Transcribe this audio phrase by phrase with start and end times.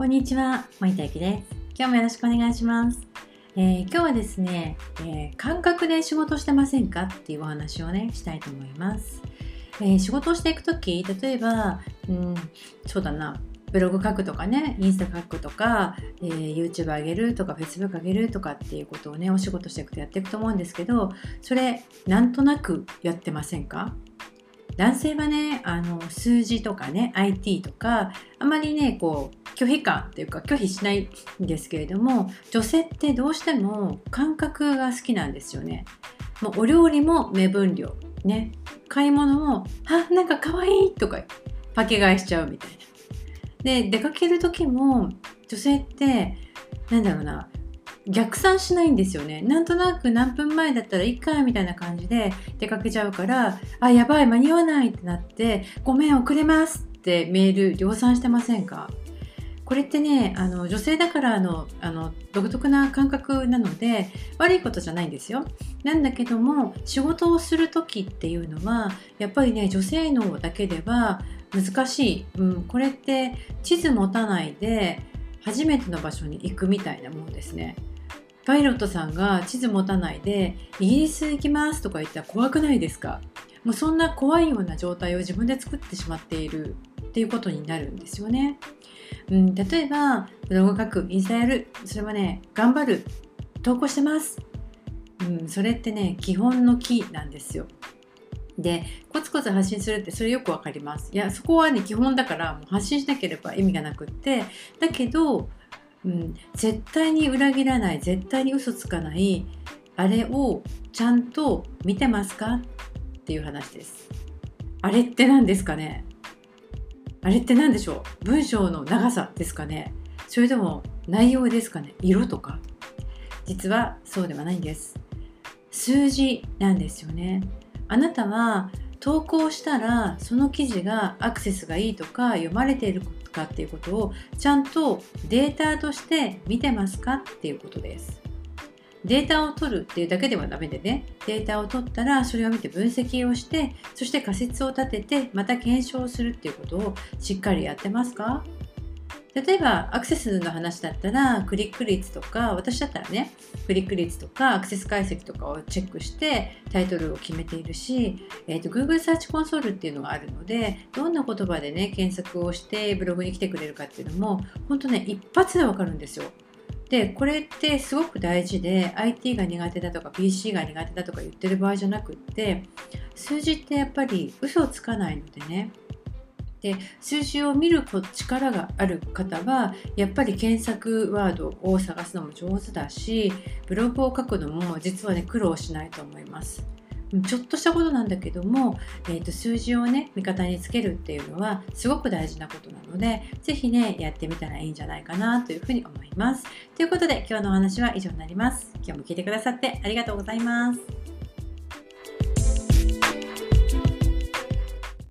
[0.00, 1.54] こんにちは、森田ゆきです。
[1.78, 3.06] 今日もよろしくお願いします。
[3.54, 9.20] えー今日はですね、えー感覚で仕事してませんかっていうお話をね、したいと思います。
[9.78, 12.34] えー仕事をしていくとき、例えば、うん、
[12.86, 13.42] そうだな、
[13.72, 21.10] ブログ書くとかね、インスタ書くとか、えー YouTube 上げるとか、Facebook 上げるとかっていうことをね、お仕事していくとやっていくと思うんですけど、
[21.42, 23.94] それ、なんとなくやってませんか？
[24.76, 31.08] 男性はねあの数字とかね IT とかあまりねこう拒否感っていうか拒否しない
[31.42, 35.84] んですけれども女性ってどうしても感覚が好きなんですよね。
[36.40, 38.52] もうお料理も目分量ね
[38.88, 41.22] 買い物も「あなんか可愛いとか
[41.74, 42.76] パケ買いしちゃうみたいな。
[43.62, 45.10] で出かける時も
[45.48, 46.36] 女性って
[46.90, 47.48] なんだろうな
[48.06, 58.90] 逆算しないんですよねなんとなく何分前だったらいいかみたいな感じで出かけちゃうからあやばい間に合わないってなってごめん遅れますってメール量産してませんか？
[59.70, 65.44] これってねあの女性だからのあの独特な感覚なので悪いことじゃないんですよ。
[65.84, 71.20] なんだけども仕事をする時っていうのはやっぱりね女性脳だけでは
[71.54, 73.32] 難しい、うん、これって
[73.62, 75.00] 地図持たないで
[75.44, 77.76] 初めての場所に行くみたいなものですね。
[78.44, 83.20] パイロットさんが地図持たないでイギリス行きますとか言ったら怖くないですか？
[83.62, 86.74] もうそんな怖いような状態を自分で作ってしまっている。
[87.10, 88.58] っていうことになるんですよね。
[89.30, 91.66] うん、例えばブログ書くインスタやる。
[91.84, 93.04] それはね頑張る。
[93.62, 94.40] 投稿してます、
[95.20, 97.66] うん、それってね基本の木なんですよ。
[98.56, 101.10] でコツコツ発信するってそれよくわかります。
[101.12, 104.44] いやそこはね基本だからもう発信しなければ意味がなくって。
[104.78, 105.50] だけど
[106.02, 109.44] うん、絶対に裏切らない絶対に嘘つかない
[109.96, 112.54] あれをちゃんと見てますか？
[112.54, 112.60] っ
[113.24, 114.08] ていう話です。
[114.80, 116.06] あれって何ですかね？
[117.22, 118.24] あれって何でしょう？
[118.24, 119.92] 文章の長さですかね？
[120.26, 121.94] それとも内容ですかね？
[122.00, 122.58] 色とか？
[123.44, 124.94] 実はそうではないんです。
[125.70, 127.42] 数字なんですよね。
[127.88, 128.70] あなたは
[129.00, 137.14] 投稿したらその記事がアクセスがいいとか読まれているかっていうことをちゃんとデータとして見てますか？
[137.14, 138.19] っていうことです。
[139.04, 148.44] データを取るっていうだけではダメでねデータを取ったらそれを見て分析をしてそして仮説を立ててまた検証するっていうことをしっかりやってますか？
[149.32, 153.30] 例えばアクセスの話だったらクリック率とか私だったらね
[153.64, 166.24] クリック率とかアクセス解析とかをチェックしてタイトルを決めているし、えー、と Google サーチコンソールっていうのがあるのでどんな言葉でね検索をしてブログに来てくれるかっていうのも本当ね一発でわかるんですよ。
[166.90, 172.64] でこれってすごく大事で IT が苦手だとか PC が苦手だとか言ってる場合じゃなくって
[173.14, 175.70] 数字ってやっぱり嘘をつかないのでね
[176.60, 183.32] で数字を見る力がある方はやっぱり検索ワードを探すのも上手だし
[183.66, 186.79] ブログを書くのも実はね苦労しないと思います。
[187.26, 188.78] ちょっとしたことなんだけども、
[189.08, 196.44] えー、と数字をね味方につけるっていうのはすごく大事なことなので是非ねやってみたらいいんじゃないかなというふうに思います。
[196.76, 198.70] ということで今日のお話は以上になります。
[198.76, 201.09] 今日も聞いてくださってありがとうございます。